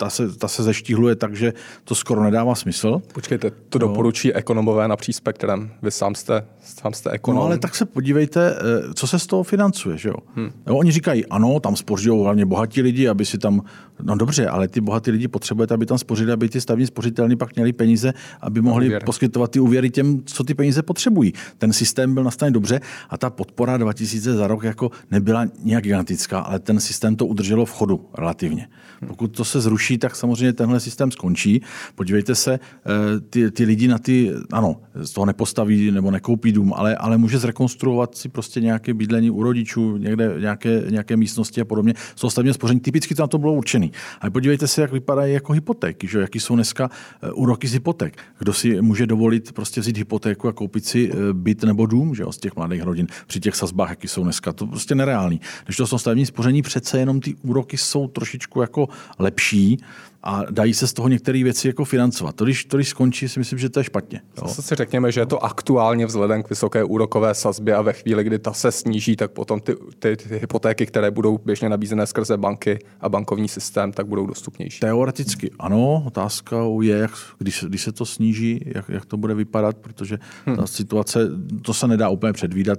[0.00, 1.52] ta se, ta se zeštíhluje tak, že
[1.84, 3.02] to skoro nedává smysl.
[3.12, 3.88] Počkejte, to no.
[3.88, 5.70] doporučí ekonomové na spektrem.
[5.82, 7.36] Vy sám jste, sám jste ekonom.
[7.38, 9.98] No ale tak se podívejte, eh, co se z toho financuje.
[9.98, 10.14] Že jo?
[10.34, 10.50] Hmm.
[10.66, 13.62] Jo, oni říkají, ano, tam spořují hlavně bohatí lidi, aby si tam,
[14.02, 17.56] no dobře, ale ty bohatí lidi potřebujete, aby tam spořili, aby ty stavní spořitelní pak
[17.56, 19.04] měli peníze, aby mohli Uvěr.
[19.04, 21.32] poskytovat ty úvěry těm, co ty peníze potřebují.
[21.58, 26.40] Ten systém byl nastaven dobře a ta podpora 2000 za rok jako nebyla nějak gigantická,
[26.40, 28.68] ale ten systém to udrželo v chodu relativně.
[29.06, 31.62] Pokud to se zruší, tak samozřejmě tenhle systém skončí.
[31.94, 36.72] Podívejte se, eh, ty, ty lidi na ty, ano, z toho nepostaví nebo nekoupí dům,
[36.76, 41.64] ale, ale může zrekonstruovat si prostě nějaké bydlení u rodičů, někde nějaké, nějaké místnosti a
[41.64, 41.94] podobně.
[42.20, 43.92] Toho stavního spoření typicky to na to bylo určený.
[44.20, 46.20] Ale podívejte se, jak vypadají jako hypotéky, že?
[46.20, 46.90] jaký jsou dneska
[47.22, 48.18] eh, úroky z hypoték.
[48.38, 52.24] Kdo si může dovolit prostě vzít hypotéku a koupit si eh, byt nebo dům že?
[52.30, 54.52] z těch mladých rodin při těch sazbách, jaký jsou dneska.
[54.52, 55.40] To prostě nereálný.
[55.64, 59.78] Když to jsou stavní spoření, přece jenom ty úroky jsou trošičku jako lepší
[60.22, 62.36] a dají se z toho některé věci jako financovat.
[62.36, 64.20] To když, to, když skončí, si myslím, že to je špatně.
[64.36, 64.48] Jo.
[64.48, 68.24] Zase si řekněme, že je to aktuálně vzhledem k vysoké úrokové sazbě a ve chvíli,
[68.24, 72.36] kdy ta se sníží, tak potom ty, ty, ty hypotéky, které budou běžně nabízené skrze
[72.36, 74.80] banky a bankovní systém, tak budou dostupnější.
[74.80, 76.02] Teoreticky ano.
[76.06, 80.56] Otázka je, jak, když, když se to sníží, jak, jak to bude vypadat, protože hmm.
[80.56, 81.28] ta situace,
[81.62, 82.78] to se nedá úplně předvídat.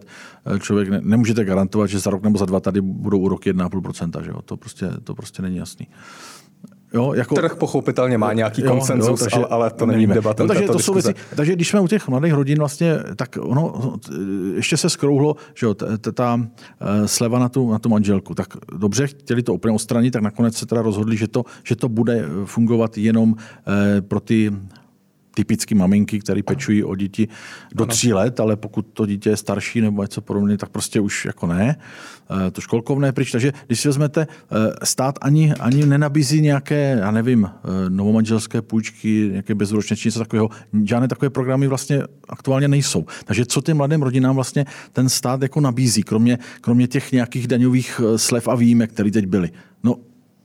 [0.59, 4.23] Člověk ne, nemůžete garantovat, že za rok nebo za dva tady budou úroky 1,5%.
[4.23, 4.41] Že jo?
[4.41, 5.87] To, prostě, to prostě není jasný.
[6.93, 7.35] Jo, jako...
[7.35, 10.43] Trh pochopitelně má nějaký konsenzus, takže, ale, ale to není debata.
[10.43, 13.95] No, takže, to jsou věci, takže když jsme u těch mladých rodin vlastně, tak ono
[14.55, 16.39] ještě se skrouhlo, že jo, ta, ta
[16.81, 18.35] eh, sleva na tu, na tu manželku.
[18.35, 21.89] Tak dobře, chtěli to úplně odstranit, tak nakonec se teda rozhodli, že to, že to
[21.89, 23.35] bude fungovat jenom
[23.97, 24.51] eh, pro ty
[25.33, 27.27] typicky maminky, které pečují o děti
[27.73, 31.25] do tří let, ale pokud to dítě je starší nebo něco podobného, tak prostě už
[31.25, 31.75] jako ne.
[32.47, 33.31] Eh, to školkovné pryč.
[33.31, 39.29] Takže když si vezmete, eh, stát ani, ani nenabízí nějaké, já nevím, eh, novomanželské půjčky,
[39.31, 40.49] nějaké bezúročné či něco takového.
[40.83, 43.05] Žádné takové programy vlastně aktuálně nejsou.
[43.25, 48.01] Takže co těm mladým rodinám vlastně ten stát jako nabízí, kromě, kromě těch nějakých daňových
[48.15, 49.49] slev a výjimek, které teď byly?
[49.83, 49.95] No,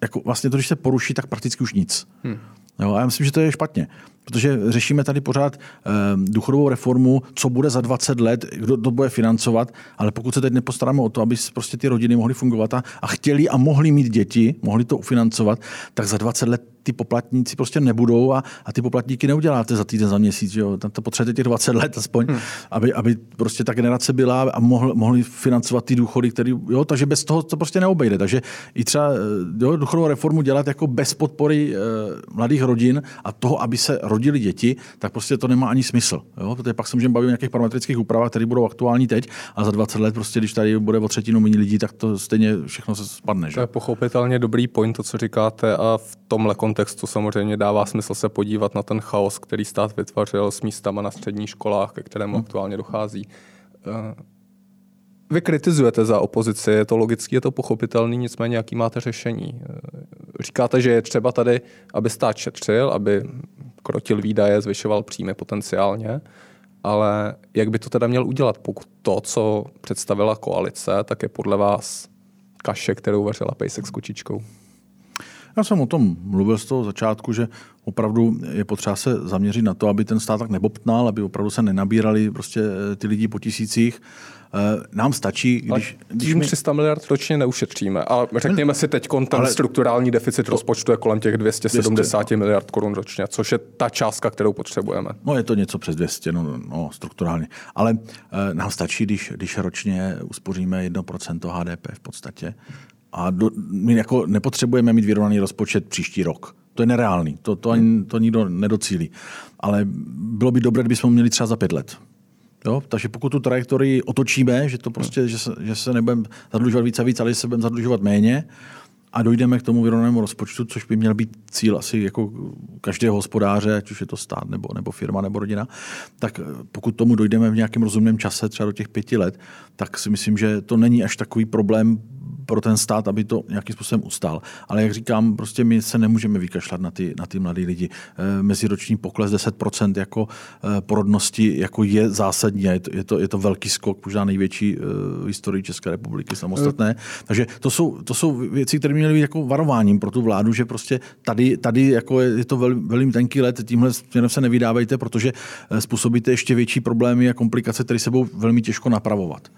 [0.03, 2.07] jako vlastně to, když se poruší, tak prakticky už nic.
[2.25, 2.39] Hmm.
[2.81, 3.89] Jo, a já myslím, že to je špatně.
[4.31, 9.09] Protože řešíme tady pořád eh, důchodovou reformu, co bude za 20 let, kdo to bude
[9.09, 12.83] financovat, ale pokud se teď nepostaráme o to, aby prostě ty rodiny mohly fungovat a,
[13.03, 15.61] a chtěli a mohli mít děti, mohli to ufinancovat,
[15.95, 20.09] tak za 20 let ty poplatníci prostě nebudou a, a ty poplatníky neuděláte za týden,
[20.09, 20.51] za měsíc.
[20.51, 20.77] Že jo?
[20.77, 22.39] Tam to potřebujete těch 20 let aspoň, hmm.
[22.71, 27.07] aby, aby prostě ta generace byla a mohl, mohli financovat ty důchody, které, jo, takže
[27.07, 28.19] bez toho to prostě neobejde.
[28.19, 28.43] Takže
[28.75, 31.79] i třeba eh, jo, důchodovou reformu dělat jako bez podpory e,
[32.35, 36.23] mladých rodin a toho, aby se rodili děti, tak prostě to nemá ani smysl.
[36.41, 36.57] Jo?
[36.57, 39.71] Protože pak se můžeme bavit o nějakých parametrických úpravách, které budou aktuální teď a za
[39.71, 43.07] 20 let, prostě, když tady bude o třetinu méně lidí, tak to stejně všechno se
[43.07, 43.51] spadne.
[43.51, 43.55] Že?
[43.55, 48.15] To je pochopitelně dobrý point, to, co říkáte, a v tomhle kontextu samozřejmě dává smysl
[48.15, 52.33] se podívat na ten chaos, který stát vytvořil s místama na středních školách, ke kterému
[52.33, 52.45] hmm.
[52.45, 53.29] aktuálně dochází.
[55.31, 59.61] Vy kritizujete za opozici, je to logické, je to pochopitelný, nicméně jaký máte řešení?
[59.63, 59.79] Eh,
[60.41, 61.61] říkáte, že je třeba tady,
[61.95, 63.23] aby stát šetřil, aby
[63.83, 66.21] krotil výdaje, zvyšoval příjmy potenciálně,
[66.85, 71.57] ale jak by to teda měl udělat, pokud to, co představila koalice, tak je podle
[71.57, 72.09] vás
[72.57, 74.43] kaše, kterou vařila pejsek s kočičkou?
[75.57, 77.49] Já jsem o tom mluvil z toho začátku, že
[77.85, 81.63] opravdu je potřeba se zaměřit na to, aby ten stát tak nebobtnal, aby opravdu se
[81.63, 82.61] nenabírali prostě
[82.97, 84.01] ty lidi po tisících,
[84.55, 85.99] Eh, nám stačí, když...
[86.09, 86.45] když my...
[86.45, 88.05] 300 miliard ročně neušetříme.
[88.05, 89.51] A řekněme si teď, ten ale...
[89.51, 92.37] strukturální deficit rozpočtu je kolem těch 270 200.
[92.37, 95.11] miliard korun ročně, což je ta částka, kterou potřebujeme.
[95.25, 97.49] No je to něco přes 200, no, no strukturálně.
[97.75, 102.55] Ale e, nám stačí, když, když ročně uspoříme 1% HDP v podstatě.
[103.17, 106.57] A do, my jako nepotřebujeme mít vyrovnaný rozpočet příští rok.
[106.75, 109.11] To je nereálný, to, to, ani, to nikdo nedocílí.
[109.61, 109.81] Ale
[110.19, 111.97] bylo by dobré, kdybychom měli třeba za pět let.
[112.67, 112.83] Jo?
[112.89, 116.99] Takže pokud tu trajektorii otočíme, že to prostě, že se, že se nebudeme zadlužovat víc
[116.99, 118.45] a víc, ale že se budeme zadlužovat méně,
[119.13, 122.33] a dojdeme k tomu vyrovnanému rozpočtu, což by měl být cíl asi jako
[122.81, 125.69] každého hospodáře, ať už je to stát nebo, nebo firma nebo rodina,
[126.19, 126.41] tak
[126.73, 129.41] pokud tomu dojdeme v nějakém rozumném čase, třeba do těch pěti let,
[129.77, 131.99] tak si myslím, že to není až takový problém
[132.47, 134.43] pro ten stát, aby to nějakým způsobem ustál.
[134.69, 137.89] Ale jak říkám, prostě my se nemůžeme vykašlat na ty, na ty mladé lidi.
[138.19, 143.29] Eh, meziroční pokles 10% jako eh, porodnosti jako je zásadní je to, je to, je
[143.29, 144.81] to velký skok, možná největší eh,
[145.23, 146.97] v historii České republiky samostatné.
[147.25, 150.65] Takže to jsou, to jsou věci, které měly být jako varováním pro tu vládu, že
[150.65, 154.99] prostě tady, tady jako je, je to vel, velmi tenký let, tímhle směrem se nevydávejte,
[154.99, 155.33] protože
[155.79, 159.49] způsobíte ještě větší problémy a komplikace, které se budou velmi těžko napravovat.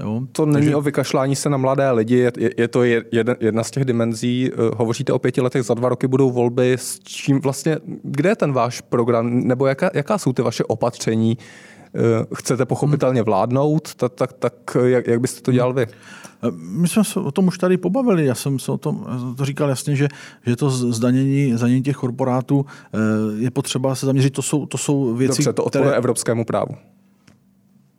[0.00, 0.22] Jo?
[0.32, 0.76] To není Takže...
[0.76, 4.50] o vykašlání se na mladé lidi, je, je to jedna, jedna z těch dimenzí.
[4.52, 6.72] Eh, hovoříte o pěti letech, za dva roky budou volby.
[6.72, 11.38] S čím vlastně, kde je ten váš program, nebo jaká, jaká jsou ty vaše opatření?
[11.94, 15.82] Eh, chcete pochopitelně vládnout, tak, tak, tak jak, jak byste to dělal vy?
[15.82, 18.26] Eh, my jsme se o tom už tady pobavili.
[18.26, 20.08] Já jsem se o tom to říkal jasně, že,
[20.46, 22.66] že to zdanění, zdanění těch korporátů
[23.38, 24.30] je potřeba se zaměřit.
[24.30, 25.98] To jsou, to jsou věci, Dobře, to odporuje které...
[25.98, 26.74] evropskému právu.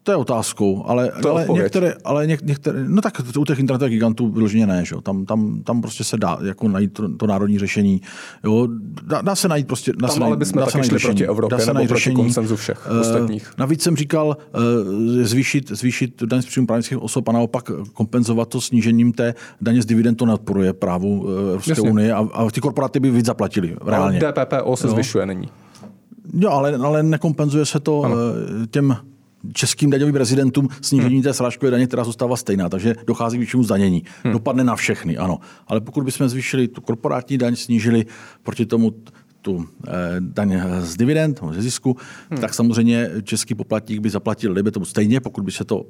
[0.08, 3.94] To je otázkou, ale, to ale, některé, ale něk, některé, no tak u těch internetových
[3.94, 4.96] gigantů vyloženě ne, že?
[5.04, 8.02] Tam, tam, tam prostě se dá jako najít to, to národní řešení.
[8.44, 8.68] Jo?
[9.04, 11.66] Dá, dá, se najít prostě, dá tam se ale bychom taky šli proti Evropě dá
[11.66, 12.16] se najít řešení.
[12.16, 13.52] konsenzu všech uh, ostatních.
[13.58, 14.62] Navíc jsem říkal uh,
[15.24, 19.86] zvýšit, zvýšit daň z příjmu právnických osob a naopak kompenzovat to snížením té daně z
[19.86, 24.22] dividend, to neodporuje právu uh, Evropské unie a, a ty korporáty by víc zaplatili reálně.
[24.22, 24.94] Ale DPPO se jo?
[24.94, 25.50] zvyšuje, není.
[26.34, 28.16] Jo, ale, ale nekompenzuje se to ano.
[28.72, 28.98] těm
[29.54, 31.24] českým daňovým rezidentům snížení hmm.
[31.24, 34.04] té srážkové daně, která zůstává stejná, takže dochází k vyššímu zdanění.
[34.24, 34.34] Hmm.
[34.34, 35.38] Dopadne na všechny, ano.
[35.68, 38.06] Ale pokud bychom zvýšili tu korporátní daň, snížili
[38.44, 38.94] proti tomu
[39.42, 41.98] tu eh, daň z dividend, ze zisku,
[42.30, 42.42] hmm.
[42.42, 45.86] tak samozřejmě český poplatník by zaplatil, kdyby tomu stejně, pokud by se to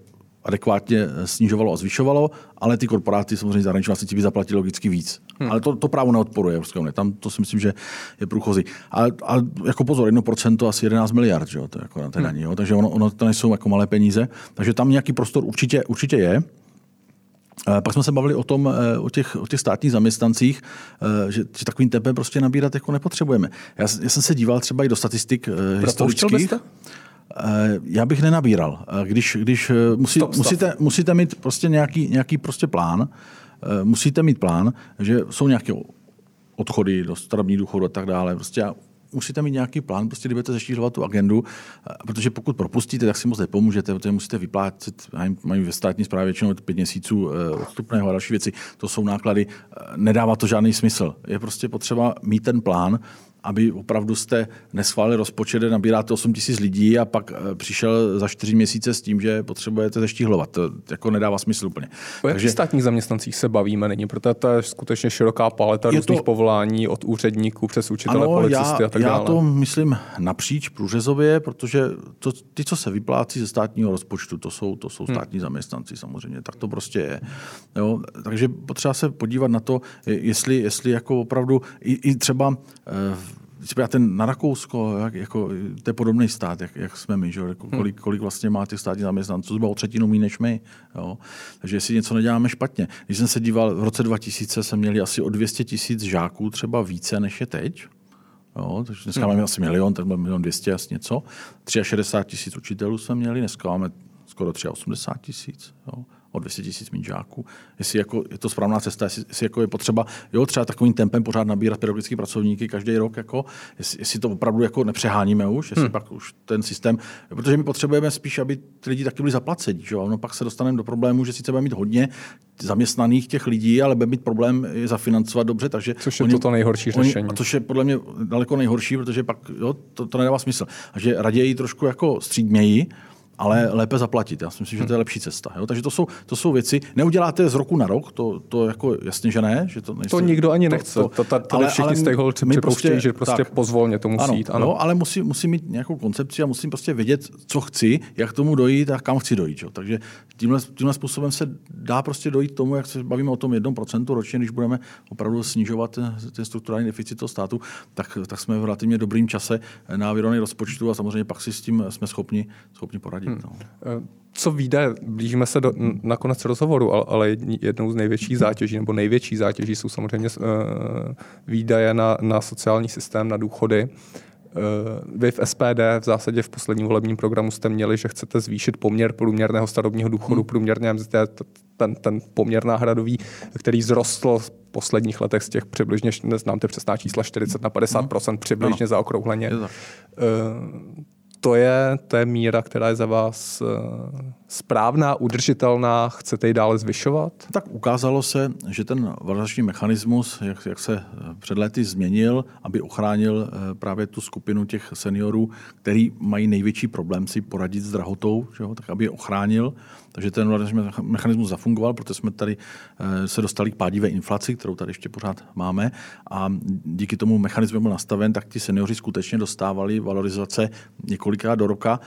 [0.47, 5.21] adekvátně snižovalo a zvyšovalo, ale ty korporáty samozřejmě zahraniční vlastníci by zaplatili logicky víc.
[5.39, 5.51] Hmm.
[5.51, 6.93] Ale to, to právo neodporuje Evropské unie.
[6.93, 7.73] Tam to si myslím, že
[8.19, 8.63] je průchozí.
[8.91, 12.25] A, a jako pozor, 1% asi 11 miliard, že jo, to jako na té hmm.
[12.25, 12.55] daní, jo?
[12.55, 14.27] takže ono, ono, to nejsou jako malé peníze.
[14.53, 16.43] Takže tam nějaký prostor určitě, určitě je.
[17.69, 20.61] Eh, pak jsme se bavili o tom, eh, o těch, o těch státních zaměstnancích,
[21.01, 23.49] eh, že, že takovým tempem prostě nabírat jako nepotřebujeme.
[23.77, 26.31] Já, já jsem se díval třeba i do statistik historických.
[26.31, 26.59] Byste?
[27.35, 28.85] Eh, já bych nenabíral.
[28.87, 33.09] Eh, když, když eh, musí, musíte, musíte mít prostě nějaký, nějaký prostě plán,
[33.83, 35.73] musíte mít plán, že jsou nějaké
[36.55, 38.35] odchody do starobní důchodu a tak dále.
[38.35, 38.65] Prostě
[39.13, 41.43] musíte mít nějaký plán, prostě kdybudete zeštířovat tu agendu,
[42.07, 45.07] protože pokud propustíte, tak si moc nepomůžete, protože musíte vyplácet,
[45.43, 47.29] mají ve státní správě většinou pět měsíců
[47.61, 49.47] odstupného a další věci, to jsou náklady,
[49.95, 51.15] nedává to žádný smysl.
[51.27, 52.99] Je prostě potřeba mít ten plán,
[53.43, 58.55] aby opravdu jste neschválili rozpočet, nabíráte 8 tisíc lidí a pak eh, přišel za 4
[58.55, 60.49] měsíce s tím, že potřebujete zeštíhlovat.
[60.49, 61.87] To jako nedává smysl úplně.
[62.23, 63.87] O jakých státních zaměstnancích se bavíme?
[63.87, 66.23] Není, protože to je skutečně široká paleta je různých to...
[66.23, 69.19] povolání od úředníků přes učitele, ano, policisty já, a tak dále.
[69.19, 71.83] Já to myslím napříč průřezově, protože
[72.19, 75.15] to, ty, co se vyplácí ze státního rozpočtu, to jsou, to jsou hmm.
[75.15, 75.41] státní hmm.
[75.41, 76.41] zaměstnanci samozřejmě.
[76.41, 77.21] Tak to prostě je.
[77.75, 78.01] Jo?
[78.23, 83.87] Takže potřeba se podívat na to, jestli, jestli jako opravdu i, i třeba eh, se
[83.87, 85.49] ten na Rakousko, jak, jako,
[85.83, 87.41] to je podobný stát, jak, jak jsme my, že?
[87.41, 87.77] Jako, hmm.
[87.77, 90.61] kolik, kolik vlastně má těch státních zaměstnanců, zhruba o třetinu méně než my.
[90.95, 91.17] Jo?
[91.59, 92.87] Takže jestli něco neděláme špatně.
[93.05, 96.81] Když jsem se díval, v roce 2000 jsme měli asi o 200 tisíc žáků třeba
[96.81, 97.85] více než je teď.
[98.55, 99.29] Jo, takže dneska hmm.
[99.29, 101.23] máme asi milion, tak máme milion 200 asi něco.
[101.81, 103.89] 63 tisíc učitelů jsme měli, dneska máme
[104.25, 105.73] skoro 83 tisíc.
[105.87, 106.03] Jo
[106.37, 107.45] o 200 tisíc mít žáků.
[107.79, 111.23] Jestli jako, je to správná cesta, jestli, jestli jako je potřeba jo, třeba takovým tempem
[111.23, 113.45] pořád nabírat pedagogické pracovníky každý rok, jako,
[113.77, 115.91] jestli, jestli, to opravdu jako nepřeháníme už, jestli hmm.
[115.91, 116.97] pak už ten systém,
[117.29, 119.83] protože my potřebujeme spíš, aby ty lidi taky byli zaplaceni.
[119.83, 119.95] Že?
[119.95, 122.09] No pak se dostaneme do problému, že sice budeme mít hodně
[122.61, 125.69] zaměstnaných těch lidí, ale bude mít problém je zafinancovat dobře.
[125.69, 127.29] Takže což je oni, to, to nejhorší oni, řešení.
[127.35, 130.65] Což je podle mě daleko nejhorší, protože pak jo, to, to nedává smysl.
[130.93, 132.87] A že raději trošku jako střídmějí,
[133.37, 134.41] ale lépe zaplatit.
[134.41, 135.53] Já si myslím, že to je lepší cesta.
[135.57, 135.67] Jo?
[135.67, 136.79] Takže to jsou, to jsou věci.
[136.95, 139.67] Neuděláte z roku na rok, to, to jako jasně, že ne.
[139.69, 140.99] Že to, nejste, to nikdo ani nechce.
[140.99, 144.23] To, to, to, tady ale, všichni stakeholders připouštějí, prostě, že prostě tak, pozvolně to musí
[144.23, 144.49] ano, jít.
[144.49, 144.65] Ano.
[144.65, 148.55] Jo, ale musí, musí mít nějakou koncepci a musím prostě vědět, co chci, jak tomu
[148.55, 149.61] dojít a kam chci dojít.
[149.61, 149.69] Jo?
[149.69, 149.99] Takže
[150.37, 154.39] tímhle, tímhle způsobem se dá prostě dojít tomu, jak se bavíme o tom 1% ročně,
[154.39, 157.61] když budeme opravdu snižovat ten, ten strukturální deficit toho státu,
[157.93, 159.59] tak, tak jsme v relativně dobrým čase
[159.95, 163.26] na vyrovnaný rozpočtu a samozřejmě pak si s tím jsme schopni, schopni poradit.
[163.27, 163.39] Hmm.
[163.43, 163.51] No.
[163.61, 168.79] Eh, co výdaje, blížíme se do, na konec rozhovoru, ale, ale jednou z největších zátěží,
[168.79, 170.45] nebo největší zátěží jsou samozřejmě uh,
[171.47, 173.87] výdaje na, na sociální systém, na důchody.
[173.87, 178.77] Uh, vy v SPD v zásadě v posledním volebním programu jste měli, že chcete zvýšit
[178.77, 180.47] poměr průměrného starobního důchodu, hmm.
[180.47, 181.17] průměrné mzdy,
[181.77, 183.17] ten, ten poměr náhradový,
[183.59, 188.31] který zrostl v posledních letech z těch přibližně, neznám ty přesná čísla, 40 na 50%
[188.31, 188.37] no.
[188.37, 188.87] přibližně no.
[188.87, 189.51] zaokrouhleně.
[191.47, 196.77] To je, to je míra, která je za vás eh, správná, udržitelná, chcete ji dále
[196.77, 197.33] zvyšovat?
[197.51, 202.81] Tak ukázalo se, že ten valorizační mechanismus, jak, jak se eh, před lety změnil, aby
[202.81, 205.49] ochránil eh, právě tu skupinu těch seniorů,
[205.81, 209.73] který mají největší problém si poradit s drahotou, že jo, tak aby je ochránil.
[210.17, 210.67] Takže ten
[211.01, 212.57] mechanismus zafungoval, protože jsme tady
[213.25, 215.91] se dostali k pádivé inflaci, kterou tady ještě pořád máme.
[216.31, 216.53] A
[216.85, 220.69] díky tomu mechanismu byl nastaven, tak ti seniori skutečně dostávali valorizace
[221.03, 221.99] několikrát do roka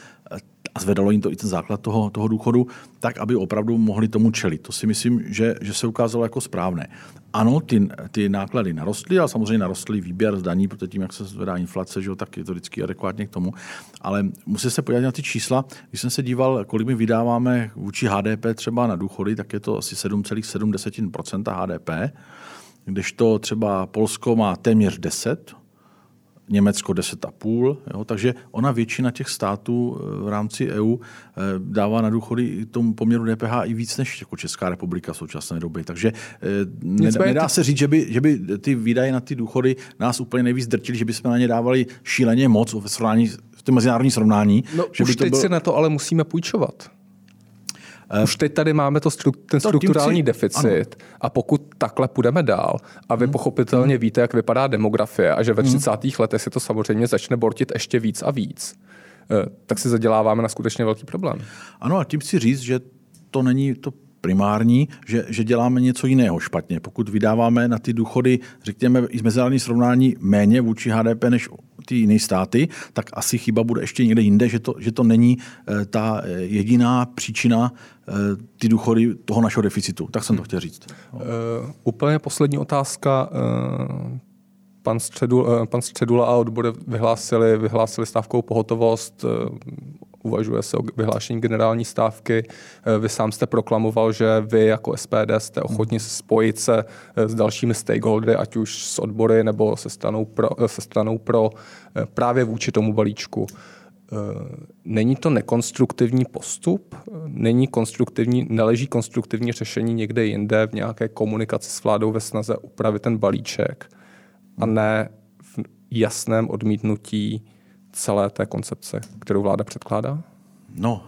[0.74, 2.66] a zvedalo jim to i ten základ toho, toho důchodu,
[3.00, 4.62] tak aby opravdu mohli tomu čelit.
[4.62, 6.88] To si myslím, že, že se ukázalo jako správné.
[7.32, 11.24] Ano, ty, ty náklady narostly, ale samozřejmě narostly výběr z daní, protože tím, jak se
[11.24, 13.52] zvedá inflace, že, tak je to vždycky adekvátně k tomu.
[14.00, 15.64] Ale musíte se podívat na ty čísla.
[15.88, 19.78] Když jsem se díval, kolik my vydáváme vůči HDP třeba na důchody, tak je to
[19.78, 22.14] asi 7,7% HDP,
[22.84, 25.59] kdežto třeba Polsko má téměř 10,
[26.50, 27.76] Německo 10,5.
[27.94, 32.94] Jo, takže ona většina těch států eh, v rámci EU eh, dává na důchody tomu
[32.94, 35.84] poměru DPH i víc než jako Česká republika v současné době.
[35.84, 36.48] Takže eh,
[36.82, 40.42] Nicméně nedá se říct, že by, že by ty výdaje na ty důchody nás úplně
[40.42, 44.64] nejvíc drtili, že bychom na ně dávali šíleně moc ve srovnání v tom mezinárodní srovnání.
[44.76, 45.42] No, že už by to teď bylo...
[45.42, 46.90] si na to ale musíme půjčovat.
[48.10, 51.16] Eh, Už teď tady máme to stru, ten strukturální si, deficit ano.
[51.20, 52.76] a pokud takhle půjdeme dál
[53.08, 53.32] a vy hmm.
[53.32, 54.00] pochopitelně hmm.
[54.00, 55.90] víte, jak vypadá demografie a že ve 30.
[55.90, 56.12] Hmm.
[56.18, 58.74] letech se to samozřejmě začne bortit ještě víc a víc,
[59.30, 61.38] eh, tak si zaděláváme na skutečně velký problém.
[61.80, 62.80] Ano a tím si říct, že
[63.30, 66.80] to není to primární, že, že děláme něco jiného špatně.
[66.80, 71.48] Pokud vydáváme na ty důchody, řekněme, i mezinárodní srovnání méně vůči HDP než
[71.86, 75.38] ty jiné státy, tak asi chyba bude ještě někde jinde, že to, že to není
[75.38, 77.72] eh, ta eh, jediná příčina
[78.08, 78.12] eh,
[78.60, 80.08] ty důchody toho našeho deficitu.
[80.10, 80.86] Tak jsem to chtěl říct.
[81.12, 81.20] Uh,
[81.84, 83.30] úplně poslední otázka.
[83.30, 84.18] Uh,
[84.82, 89.24] pan, Středula, pan Středula a odbory vyhlásili, vyhlásili stávkou pohotovost
[90.22, 92.42] uvažuje se o vyhlášení generální stávky.
[92.48, 96.84] Eh, vy sám jste proklamoval, že vy jako SPD jste ochotni spojit se
[97.16, 101.18] eh, s dalšími stakeholdery, ať už s odbory nebo se stranou pro, eh, se stranou
[101.18, 101.50] pro
[102.14, 103.46] právě vůči tomu balíčku.
[104.84, 106.94] Není to nekonstruktivní postup?
[107.26, 113.02] Není konstruktivní, neleží konstruktivní řešení někde jinde v nějaké komunikaci s vládou ve snaze upravit
[113.02, 113.90] ten balíček
[114.58, 115.08] a ne
[115.42, 115.58] v
[115.90, 117.49] jasném odmítnutí
[117.92, 120.22] celé té koncepce, kterou vláda předkládá?
[120.74, 121.04] No,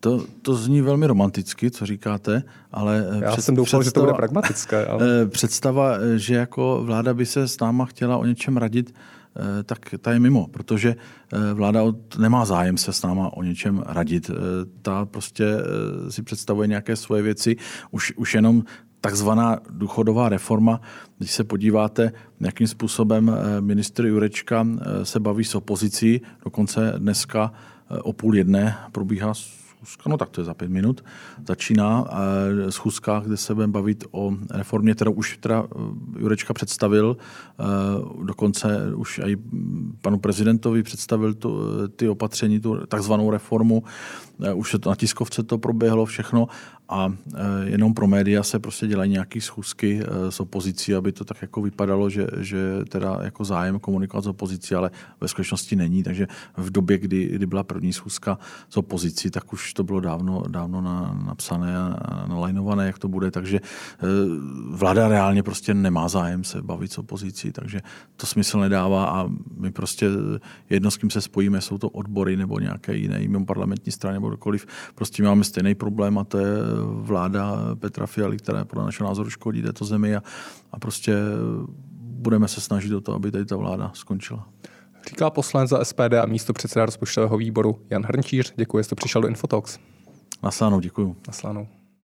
[0.00, 3.06] to, to zní velmi romanticky, co říkáte, ale...
[3.20, 4.86] Já před, jsem doufal, představa, že to bude pragmatické.
[4.86, 5.22] Ale...
[5.22, 8.94] Eh, představa, eh, že jako vláda by se s náma chtěla o něčem radit,
[9.36, 10.96] eh, tak ta je mimo, protože
[11.54, 11.82] vláda
[12.18, 14.30] nemá zájem se s náma o něčem radit.
[14.82, 15.44] Ta prostě
[16.08, 17.56] si představuje nějaké svoje věci.
[17.90, 18.64] Už, už jenom
[19.06, 20.80] takzvaná důchodová reforma,
[21.18, 27.52] když se podíváte, jakým způsobem eh, ministr Jurečka eh, se baví s opozicí, dokonce dneska
[27.90, 31.04] eh, o půl jedné probíhá schůzka, no tak to je za pět minut,
[31.48, 32.08] začíná
[32.68, 35.64] schůzka, kde se budeme bavit o reformě, kterou už teda
[36.18, 37.16] Jurečka představil,
[38.22, 39.36] dokonce už i
[40.02, 43.82] panu prezidentovi představil tu, ty opatření, tu takzvanou reformu,
[44.54, 46.48] už se to na tiskovce to proběhlo všechno
[46.88, 51.24] a e, jenom pro média se prostě dělají nějaké schůzky e, s opozicí, aby to
[51.24, 56.02] tak jako vypadalo, že, že teda jako zájem komunikovat s opozicí, ale ve skutečnosti není.
[56.02, 58.38] Takže v době, kdy, kdy byla první schůzka
[58.70, 63.30] s opozicí, tak už to bylo dávno, dávno na, napsané a nalajnované, jak to bude.
[63.30, 63.60] Takže e,
[64.70, 67.80] vláda reálně prostě nemá zájem se bavit s opozicí, takže
[68.16, 70.08] to smysl nedává a my prostě
[70.70, 74.28] jedno, s kým se spojíme, jsou to odbory nebo nějaké jiné mimo parlamentní strany nebo
[74.28, 74.66] kdokoliv.
[74.94, 79.62] Prostě máme stejný problém a to je vláda Petra Fialy, která podle našeho názoru škodí
[79.62, 80.22] této zemi a,
[80.72, 81.16] a prostě
[82.00, 84.48] budeme se snažit o to, aby tady ta vláda skončila.
[85.08, 88.52] Říká poslanec za SPD a místo předseda rozpočtového výboru Jan Hrnčíř.
[88.56, 89.78] Děkuji, že jste přišel do Infotox.
[90.42, 91.16] Naslánou, děkuji.
[91.26, 91.68] Naslánou.